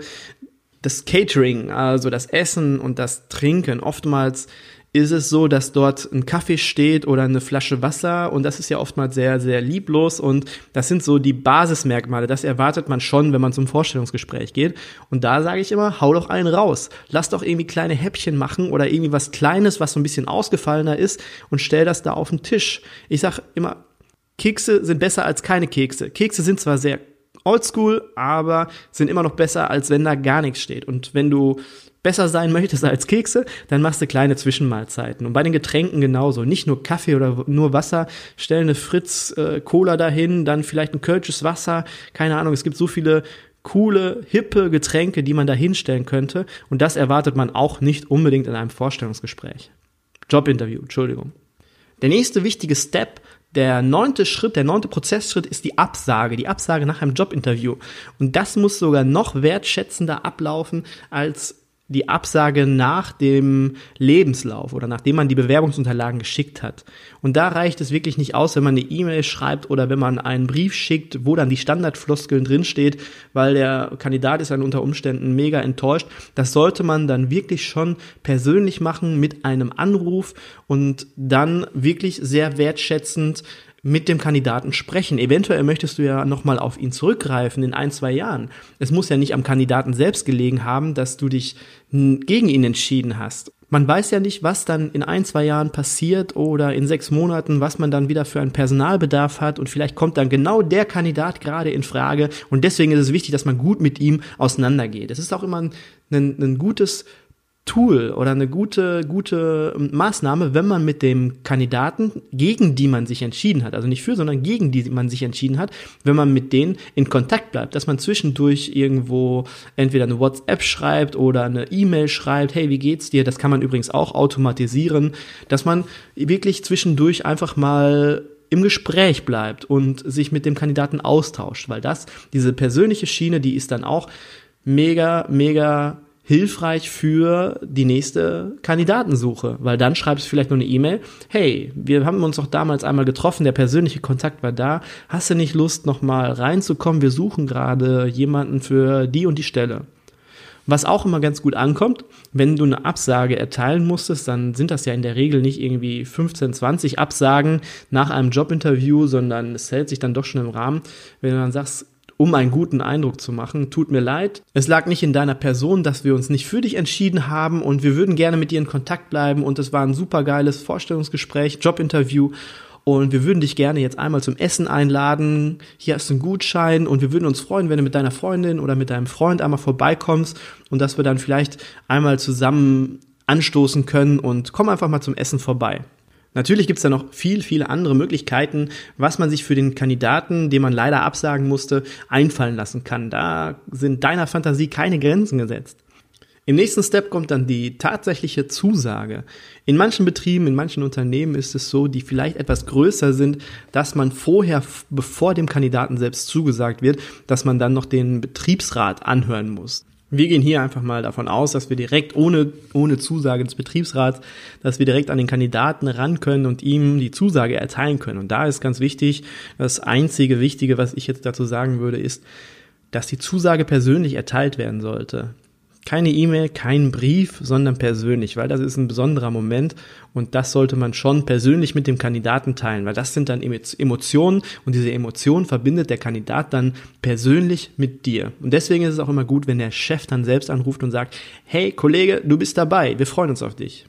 [0.83, 4.48] das Catering, also das Essen und das Trinken, oftmals
[4.94, 8.68] ist es so, dass dort ein Kaffee steht oder eine Flasche Wasser und das ist
[8.68, 12.26] ja oftmals sehr, sehr lieblos und das sind so die Basismerkmale.
[12.26, 14.76] Das erwartet man schon, wenn man zum Vorstellungsgespräch geht.
[15.09, 16.90] Und da sage ich immer, hau doch einen raus.
[17.09, 20.98] Lass doch irgendwie kleine Häppchen machen oder irgendwie was Kleines, was so ein bisschen ausgefallener
[20.98, 22.83] ist und stell das da auf den Tisch.
[23.09, 23.87] Ich sag immer,
[24.37, 26.11] Kekse sind besser als keine Kekse.
[26.11, 26.98] Kekse sind zwar sehr
[27.44, 30.85] oldschool, aber sind immer noch besser, als wenn da gar nichts steht.
[30.85, 31.61] Und wenn du
[32.02, 35.26] besser sein möchtest als Kekse, dann machst du kleine Zwischenmahlzeiten.
[35.26, 36.44] Und bei den Getränken genauso.
[36.44, 38.06] Nicht nur Kaffee oder nur Wasser.
[38.36, 41.84] Stell eine Fritz äh, Cola dahin, dann vielleicht ein Kölsches Wasser.
[42.12, 43.22] Keine Ahnung, es gibt so viele
[43.62, 46.46] coole, hippe Getränke, die man da hinstellen könnte.
[46.68, 49.70] Und das erwartet man auch nicht unbedingt in einem Vorstellungsgespräch.
[50.28, 51.32] Jobinterview, Entschuldigung.
[52.00, 53.20] Der nächste wichtige Step
[53.54, 57.76] der neunte Schritt, der neunte Prozessschritt ist die Absage, die Absage nach einem Jobinterview.
[58.18, 61.62] Und das muss sogar noch wertschätzender ablaufen als
[61.92, 66.85] die Absage nach dem Lebenslauf oder nachdem man die Bewerbungsunterlagen geschickt hat.
[67.20, 70.18] Und da reicht es wirklich nicht aus, wenn man eine E-Mail schreibt oder wenn man
[70.18, 73.00] einen Brief schickt, wo dann die Standardfloskeln drinsteht,
[73.33, 76.07] weil der Kandidat ist dann unter Umständen mega enttäuscht.
[76.35, 80.35] Das sollte man dann wirklich schon persönlich machen mit einem Anruf
[80.66, 83.42] und dann wirklich sehr wertschätzend
[83.82, 85.18] mit dem Kandidaten sprechen.
[85.18, 88.48] Eventuell möchtest du ja nochmal auf ihn zurückgreifen in ein, zwei Jahren.
[88.78, 91.56] Es muss ja nicht am Kandidaten selbst gelegen haben, dass du dich
[91.90, 93.52] gegen ihn entschieden hast.
[93.68, 97.60] Man weiß ja nicht, was dann in ein, zwei Jahren passiert oder in sechs Monaten,
[97.60, 101.40] was man dann wieder für einen Personalbedarf hat und vielleicht kommt dann genau der Kandidat
[101.40, 105.10] gerade in Frage und deswegen ist es wichtig, dass man gut mit ihm auseinandergeht.
[105.10, 105.70] Es ist auch immer ein,
[106.10, 107.06] ein, ein gutes
[107.64, 113.22] Tool oder eine gute, gute Maßnahme, wenn man mit dem Kandidaten, gegen die man sich
[113.22, 115.70] entschieden hat, also nicht für, sondern gegen die man sich entschieden hat,
[116.03, 119.44] wenn man mit denen in Kontakt bleibt, dass man zwischendurch irgendwo
[119.77, 123.22] entweder eine WhatsApp schreibt oder eine E-Mail schreibt, hey, wie geht's dir?
[123.22, 125.12] Das kann man übrigens auch automatisieren,
[125.48, 125.85] dass man
[126.16, 132.07] wirklich zwischendurch einfach mal im Gespräch bleibt und sich mit dem Kandidaten austauscht, weil das,
[132.33, 134.09] diese persönliche Schiene, die ist dann auch
[134.64, 141.00] mega, mega hilfreich für die nächste Kandidatensuche, weil dann schreibst du vielleicht nur eine E-Mail,
[141.28, 145.34] hey, wir haben uns doch damals einmal getroffen, der persönliche Kontakt war da, hast du
[145.34, 149.82] nicht Lust nochmal reinzukommen, wir suchen gerade jemanden für die und die Stelle.
[150.64, 154.86] Was auch immer ganz gut ankommt, wenn du eine Absage erteilen musstest, dann sind das
[154.86, 159.90] ja in der Regel nicht irgendwie 15, 20 Absagen nach einem Jobinterview, sondern es hält
[159.90, 160.80] sich dann doch schon im Rahmen.
[161.20, 163.70] Wenn du dann sagst, um einen guten Eindruck zu machen.
[163.70, 164.42] Tut mir leid.
[164.55, 167.83] Es lag nicht in deiner Person, dass wir uns nicht für dich entschieden haben und
[167.83, 171.59] wir würden gerne mit dir in Kontakt bleiben und es war ein super geiles Vorstellungsgespräch,
[171.61, 172.31] Jobinterview
[172.85, 175.59] und wir würden dich gerne jetzt einmal zum Essen einladen.
[175.79, 178.59] Hier hast du einen Gutschein und wir würden uns freuen, wenn du mit deiner Freundin
[178.59, 180.38] oder mit deinem Freund einmal vorbeikommst
[180.70, 185.38] und dass wir dann vielleicht einmal zusammen anstoßen können und komm einfach mal zum Essen
[185.38, 185.83] vorbei.
[186.34, 190.48] Natürlich gibt es da noch viel, viele andere Möglichkeiten, was man sich für den Kandidaten,
[190.48, 193.10] den man leider absagen musste, einfallen lassen kann.
[193.10, 195.78] Da sind deiner Fantasie keine Grenzen gesetzt.
[196.44, 199.22] Im nächsten Step kommt dann die tatsächliche Zusage.
[199.64, 203.38] In manchen Betrieben, in manchen Unternehmen ist es so, die vielleicht etwas größer sind,
[203.70, 209.06] dass man vorher, bevor dem Kandidaten selbst zugesagt wird, dass man dann noch den Betriebsrat
[209.06, 209.84] anhören muss.
[210.14, 214.20] Wir gehen hier einfach mal davon aus, dass wir direkt ohne, ohne Zusage des Betriebsrats,
[214.62, 218.18] dass wir direkt an den Kandidaten ran können und ihm die Zusage erteilen können.
[218.18, 219.25] Und da ist ganz wichtig,
[219.57, 222.22] das einzige Wichtige, was ich jetzt dazu sagen würde, ist,
[222.90, 225.31] dass die Zusage persönlich erteilt werden sollte.
[225.84, 229.74] Keine E-Mail, kein Brief, sondern persönlich, weil das ist ein besonderer Moment
[230.14, 234.42] und das sollte man schon persönlich mit dem Kandidaten teilen, weil das sind dann Emotionen
[234.64, 238.32] und diese Emotionen verbindet der Kandidat dann persönlich mit dir.
[238.40, 241.16] Und deswegen ist es auch immer gut, wenn der Chef dann selbst anruft und sagt,
[241.44, 243.86] hey Kollege, du bist dabei, wir freuen uns auf dich.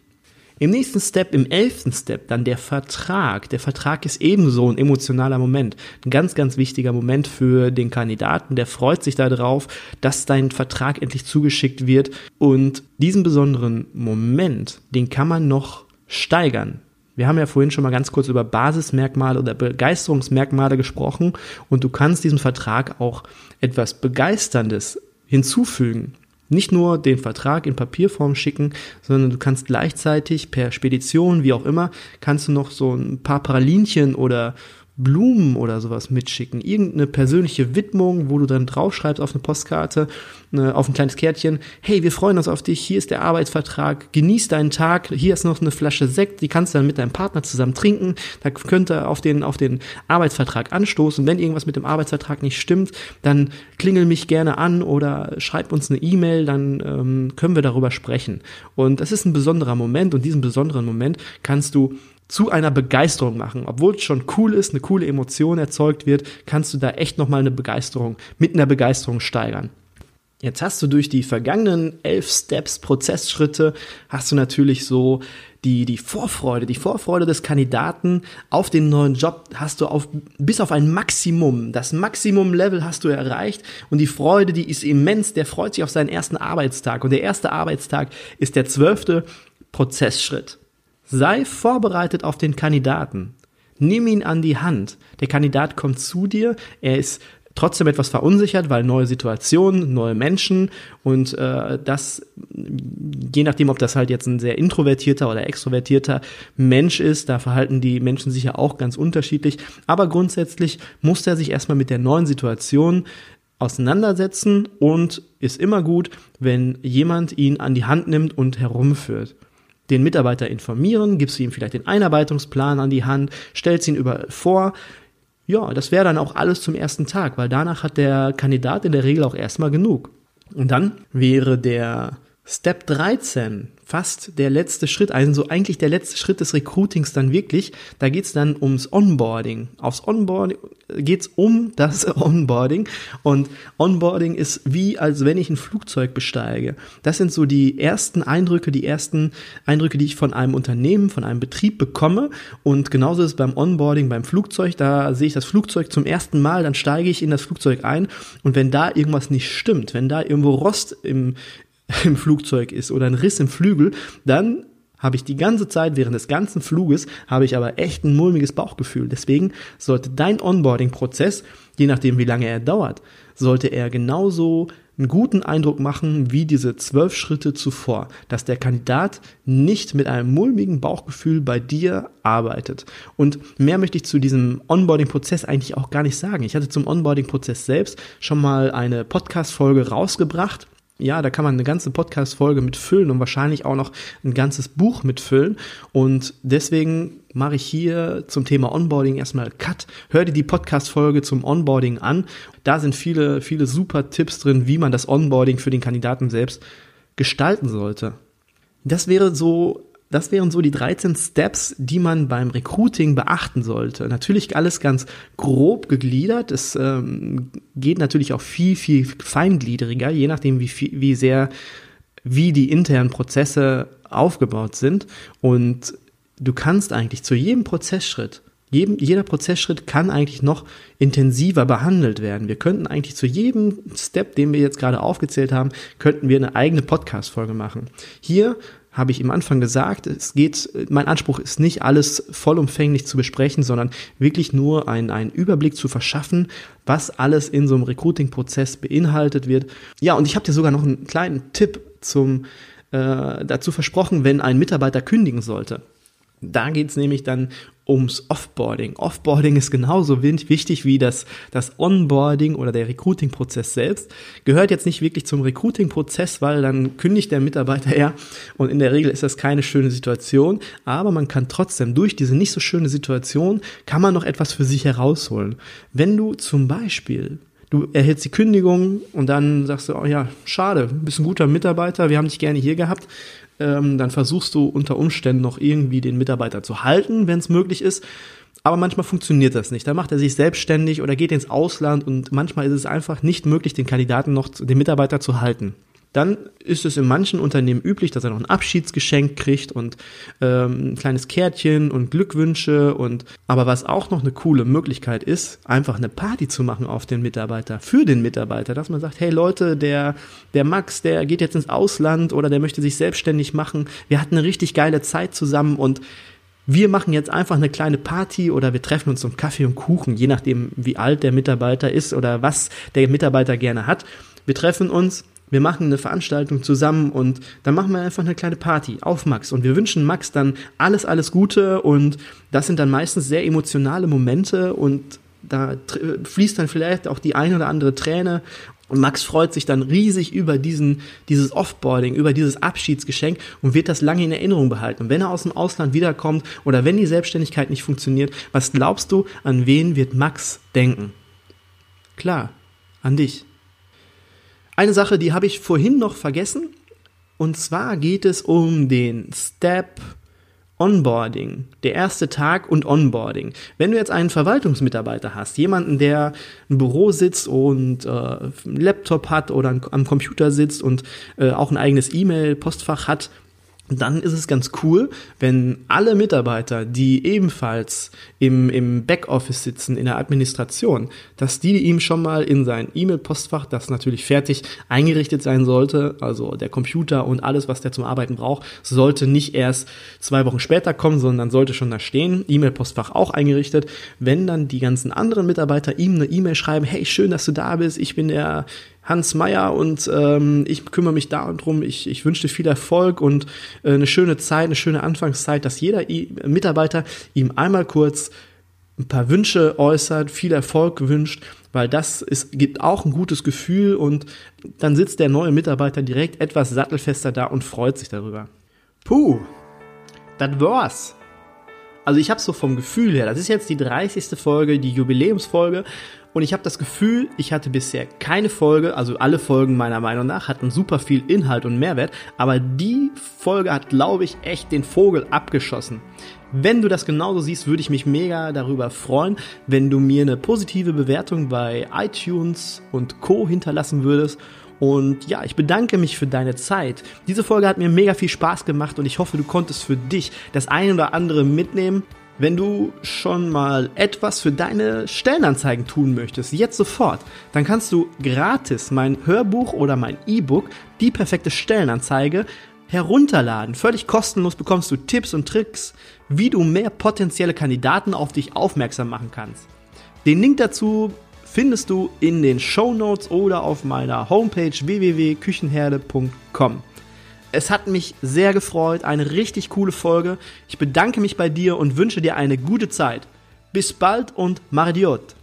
[0.59, 3.49] Im nächsten Step, im elften Step, dann der Vertrag.
[3.49, 5.75] Der Vertrag ist ebenso ein emotionaler Moment.
[6.05, 8.55] Ein ganz, ganz wichtiger Moment für den Kandidaten.
[8.55, 9.67] Der freut sich darauf,
[10.01, 12.11] dass dein Vertrag endlich zugeschickt wird.
[12.37, 16.81] Und diesen besonderen Moment, den kann man noch steigern.
[17.15, 21.33] Wir haben ja vorhin schon mal ganz kurz über Basismerkmale oder Begeisterungsmerkmale gesprochen
[21.69, 23.23] und du kannst diesem Vertrag auch
[23.61, 26.13] etwas Begeisterndes hinzufügen
[26.53, 31.65] nicht nur den Vertrag in Papierform schicken, sondern du kannst gleichzeitig per Spedition, wie auch
[31.65, 34.55] immer, kannst du noch so ein paar Pralinchen oder
[35.03, 36.61] Blumen oder sowas mitschicken.
[36.61, 40.07] Irgendeine persönliche Widmung, wo du dann draufschreibst auf eine Postkarte,
[40.51, 44.13] ne, auf ein kleines Kärtchen, hey, wir freuen uns auf dich, hier ist der Arbeitsvertrag,
[44.13, 47.11] genieß deinen Tag, hier ist noch eine Flasche Sekt, die kannst du dann mit deinem
[47.11, 51.25] Partner zusammen trinken, da könnt ihr auf den, auf den Arbeitsvertrag anstoßen.
[51.25, 55.89] Wenn irgendwas mit dem Arbeitsvertrag nicht stimmt, dann klingel mich gerne an oder schreib uns
[55.89, 58.41] eine E-Mail, dann ähm, können wir darüber sprechen.
[58.75, 60.13] Und das ist ein besonderer Moment.
[60.13, 61.95] Und diesen besonderen Moment kannst du
[62.27, 63.63] zu einer Begeisterung machen.
[63.65, 67.41] Obwohl es schon cool ist, eine coole Emotion erzeugt wird, kannst du da echt nochmal
[67.41, 69.69] eine Begeisterung, mit einer Begeisterung steigern.
[70.43, 73.73] Jetzt hast du durch die vergangenen elf Steps, Prozessschritte,
[74.09, 75.21] hast du natürlich so
[75.63, 80.59] die, die Vorfreude, die Vorfreude des Kandidaten auf den neuen Job hast du auf, bis
[80.59, 85.45] auf ein Maximum, das Maximum-Level hast du erreicht und die Freude, die ist immens, der
[85.45, 89.23] freut sich auf seinen ersten Arbeitstag und der erste Arbeitstag ist der zwölfte
[89.71, 90.59] Prozessschritt.
[91.05, 93.35] Sei vorbereitet auf den Kandidaten.
[93.79, 94.97] Nimm ihn an die Hand.
[95.19, 97.21] Der Kandidat kommt zu dir, er ist
[97.55, 100.71] trotzdem etwas verunsichert, weil neue Situationen, neue Menschen
[101.03, 102.25] und äh, das,
[103.35, 106.21] je nachdem, ob das halt jetzt ein sehr introvertierter oder extrovertierter
[106.57, 111.35] Mensch ist, da verhalten die Menschen sich ja auch ganz unterschiedlich, aber grundsätzlich muss er
[111.35, 113.05] sich erstmal mit der neuen Situation
[113.59, 119.35] auseinandersetzen und ist immer gut, wenn jemand ihn an die Hand nimmt und herumführt
[119.89, 124.27] den Mitarbeiter informieren, gibst du ihm vielleicht den Einarbeitungsplan an die Hand, stellst ihn überall
[124.29, 124.73] vor.
[125.45, 128.93] Ja, das wäre dann auch alles zum ersten Tag, weil danach hat der Kandidat in
[128.93, 130.09] der Regel auch erstmal genug.
[130.53, 136.39] Und dann wäre der Step 13 fast der letzte Schritt, also eigentlich der letzte Schritt
[136.39, 137.73] des Recruitings dann wirklich.
[137.99, 139.67] Da geht's dann ums Onboarding.
[139.77, 140.57] Aufs Onboarding
[140.97, 142.87] geht's um das Onboarding.
[143.21, 146.75] Und Onboarding ist wie, als wenn ich ein Flugzeug besteige.
[147.03, 149.31] Das sind so die ersten Eindrücke, die ersten
[149.65, 152.29] Eindrücke, die ich von einem Unternehmen, von einem Betrieb bekomme.
[152.63, 154.77] Und genauso ist es beim Onboarding beim Flugzeug.
[154.77, 158.07] Da sehe ich das Flugzeug zum ersten Mal, dann steige ich in das Flugzeug ein.
[158.43, 161.35] Und wenn da irgendwas nicht stimmt, wenn da irgendwo Rost im,
[162.03, 163.91] im Flugzeug ist oder ein Riss im Flügel,
[164.25, 164.65] dann
[165.03, 168.53] habe ich die ganze Zeit während des ganzen Fluges habe ich aber echt ein mulmiges
[168.53, 169.09] Bauchgefühl.
[169.09, 171.43] Deswegen sollte dein Onboarding-Prozess,
[171.77, 173.01] je nachdem wie lange er dauert,
[173.35, 174.67] sollte er genauso
[174.97, 180.33] einen guten Eindruck machen wie diese zwölf Schritte zuvor, dass der Kandidat nicht mit einem
[180.33, 182.85] mulmigen Bauchgefühl bei dir arbeitet.
[183.17, 186.43] Und mehr möchte ich zu diesem Onboarding-Prozess eigentlich auch gar nicht sagen.
[186.43, 190.67] Ich hatte zum Onboarding-Prozess selbst schon mal eine Podcast-Folge rausgebracht
[191.03, 193.91] ja, da kann man eine ganze Podcast-Folge mitfüllen und wahrscheinlich auch noch
[194.23, 195.57] ein ganzes Buch mitfüllen.
[195.91, 199.85] Und deswegen mache ich hier zum Thema Onboarding erstmal Cut.
[200.09, 202.25] Hör dir die Podcast-Folge zum Onboarding an.
[202.63, 206.63] Da sind viele, viele super Tipps drin, wie man das Onboarding für den Kandidaten selbst
[207.17, 208.13] gestalten sollte.
[208.85, 214.07] Das wäre so das wären so die 13 Steps, die man beim Recruiting beachten sollte.
[214.07, 215.05] Natürlich alles ganz
[215.37, 216.51] grob gegliedert.
[216.51, 221.49] Es ähm, geht natürlich auch viel, viel feingliedriger, je nachdem, wie, wie sehr,
[222.23, 225.07] wie die internen Prozesse aufgebaut sind.
[225.41, 225.95] Und
[226.39, 228.43] du kannst eigentlich zu jedem Prozessschritt
[228.73, 230.65] jedem, jeder Prozessschritt kann eigentlich noch
[230.99, 232.47] intensiver behandelt werden.
[232.47, 236.55] Wir könnten eigentlich zu jedem Step, den wir jetzt gerade aufgezählt haben, könnten wir eine
[236.55, 237.87] eigene Podcast-Folge machen.
[238.19, 238.57] Hier
[238.93, 243.63] habe ich im Anfang gesagt, es geht, mein Anspruch ist nicht alles vollumfänglich zu besprechen,
[243.63, 246.47] sondern wirklich nur einen, einen Überblick zu verschaffen,
[246.85, 249.65] was alles in so einem Recruiting-Prozess beinhaltet wird.
[249.99, 252.45] Ja, und ich habe dir sogar noch einen kleinen Tipp zum
[252.91, 255.81] äh, dazu versprochen, wenn ein Mitarbeiter kündigen sollte.
[256.41, 257.49] Da geht's nämlich dann
[257.87, 258.95] ums Offboarding.
[258.95, 264.13] Offboarding ist genauso wichtig wie das, das Onboarding oder der Recruiting-Prozess selbst.
[264.45, 268.13] Gehört jetzt nicht wirklich zum Recruiting-Prozess, weil dann kündigt der Mitarbeiter ja
[268.57, 272.35] und in der Regel ist das keine schöne Situation, aber man kann trotzdem durch diese
[272.35, 275.55] nicht so schöne Situation, kann man noch etwas für sich herausholen.
[275.91, 277.39] Wenn du zum Beispiel
[277.73, 282.07] du erhältst die Kündigung und dann sagst du, oh ja, schade, bist ein guter Mitarbeiter,
[282.11, 283.07] wir haben dich gerne hier gehabt.
[283.63, 287.81] Ähm, dann versuchst du unter Umständen noch irgendwie den Mitarbeiter zu halten, wenn es möglich
[287.81, 288.03] ist.
[288.63, 289.87] Aber manchmal funktioniert das nicht.
[289.87, 293.45] Da macht er sich selbstständig oder geht ins Ausland und manchmal ist es einfach nicht
[293.45, 295.75] möglich, den Kandidaten noch, den Mitarbeiter zu halten.
[296.13, 299.97] Dann ist es in manchen Unternehmen üblich, dass er noch ein Abschiedsgeschenk kriegt und
[300.41, 305.59] ähm, ein kleines Kärtchen und Glückwünsche und aber was auch noch eine coole Möglichkeit ist,
[305.65, 309.31] einfach eine Party zu machen auf den Mitarbeiter, für den Mitarbeiter, dass man sagt, hey
[309.31, 310.15] Leute, der,
[310.53, 313.87] der Max, der geht jetzt ins Ausland oder der möchte sich selbstständig machen.
[314.07, 315.99] Wir hatten eine richtig geile Zeit zusammen und
[316.65, 320.15] wir machen jetzt einfach eine kleine Party oder wir treffen uns zum Kaffee und Kuchen,
[320.15, 324.05] je nachdem, wie alt der Mitarbeiter ist oder was der Mitarbeiter gerne hat.
[324.45, 328.57] Wir treffen uns, wir machen eine Veranstaltung zusammen und dann machen wir einfach eine kleine
[328.57, 332.17] Party auf Max und wir wünschen Max dann alles, alles Gute und
[332.51, 335.75] das sind dann meistens sehr emotionale Momente und da
[336.23, 338.41] fließt dann vielleicht auch die ein oder andere Träne
[338.89, 343.89] und Max freut sich dann riesig über diesen, dieses Offboarding, über dieses Abschiedsgeschenk und wird
[343.89, 345.03] das lange in Erinnerung behalten.
[345.03, 349.11] Und wenn er aus dem Ausland wiederkommt oder wenn die Selbstständigkeit nicht funktioniert, was glaubst
[349.11, 351.11] du, an wen wird Max denken?
[352.17, 352.49] Klar,
[353.01, 353.45] an dich.
[354.75, 356.69] Eine Sache, die habe ich vorhin noch vergessen.
[357.37, 359.99] Und zwar geht es um den Step
[360.79, 363.53] Onboarding, der erste Tag und Onboarding.
[363.77, 366.33] Wenn du jetzt einen Verwaltungsmitarbeiter hast, jemanden, der
[366.67, 371.03] im Büro sitzt und äh, einen Laptop hat oder am Computer sitzt und
[371.37, 373.29] äh, auch ein eigenes E-Mail-Postfach hat,
[373.89, 380.05] dann ist es ganz cool, wenn alle Mitarbeiter, die ebenfalls im, im Backoffice sitzen, in
[380.05, 385.65] der Administration, dass die ihm schon mal in sein E-Mail-Postfach, das natürlich fertig eingerichtet sein
[385.65, 390.45] sollte, also der Computer und alles, was der zum Arbeiten braucht, sollte nicht erst zwei
[390.45, 393.87] Wochen später kommen, sondern sollte schon da stehen, E-Mail-Postfach auch eingerichtet.
[394.17, 397.75] Wenn dann die ganzen anderen Mitarbeiter ihm eine E-Mail schreiben, hey, schön, dass du da
[397.75, 398.65] bist, ich bin der
[399.03, 401.83] Hans Meyer und ähm, ich kümmere mich darum.
[401.83, 403.45] Ich, ich wünsche dir viel Erfolg und
[403.83, 408.31] äh, eine schöne Zeit, eine schöne Anfangszeit, dass jeder I Mitarbeiter ihm einmal kurz
[408.97, 413.95] ein paar Wünsche äußert, viel Erfolg wünscht, weil das ist, gibt auch ein gutes Gefühl
[413.95, 414.25] und
[414.77, 418.47] dann sitzt der neue Mitarbeiter direkt etwas sattelfester da und freut sich darüber.
[419.03, 419.39] Puh,
[420.37, 421.15] das war's.
[422.05, 424.37] Also ich habe so vom Gefühl her, das ist jetzt die 30.
[424.37, 425.83] Folge, die Jubiläumsfolge
[426.33, 430.25] und ich habe das Gefühl, ich hatte bisher keine Folge, also alle Folgen meiner Meinung
[430.25, 434.83] nach hatten super viel Inhalt und Mehrwert, aber die Folge hat, glaube ich, echt den
[434.83, 436.01] Vogel abgeschossen.
[436.51, 439.37] Wenn du das genauso siehst, würde ich mich mega darüber freuen,
[439.67, 444.39] wenn du mir eine positive Bewertung bei iTunes und Co hinterlassen würdest.
[444.79, 447.03] Und ja, ich bedanke mich für deine Zeit.
[447.27, 450.31] Diese Folge hat mir mega viel Spaß gemacht und ich hoffe, du konntest für dich
[450.51, 452.03] das eine oder andere mitnehmen.
[452.39, 457.19] Wenn du schon mal etwas für deine Stellenanzeigen tun möchtest, jetzt sofort,
[457.51, 462.47] dann kannst du gratis mein Hörbuch oder mein E-Book, die perfekte Stellenanzeige,
[462.87, 463.75] herunterladen.
[463.75, 465.93] Völlig kostenlos bekommst du Tipps und Tricks,
[466.29, 469.67] wie du mehr potenzielle Kandidaten auf dich aufmerksam machen kannst.
[470.25, 471.13] Den Link dazu
[471.53, 476.81] findest du in den Show Notes oder auf meiner Homepage www.küchenherde.com.
[477.51, 480.39] Es hat mich sehr gefreut, eine richtig coole Folge.
[480.67, 483.27] Ich bedanke mich bei dir und wünsche dir eine gute Zeit.
[483.71, 485.35] Bis bald und Mardiot.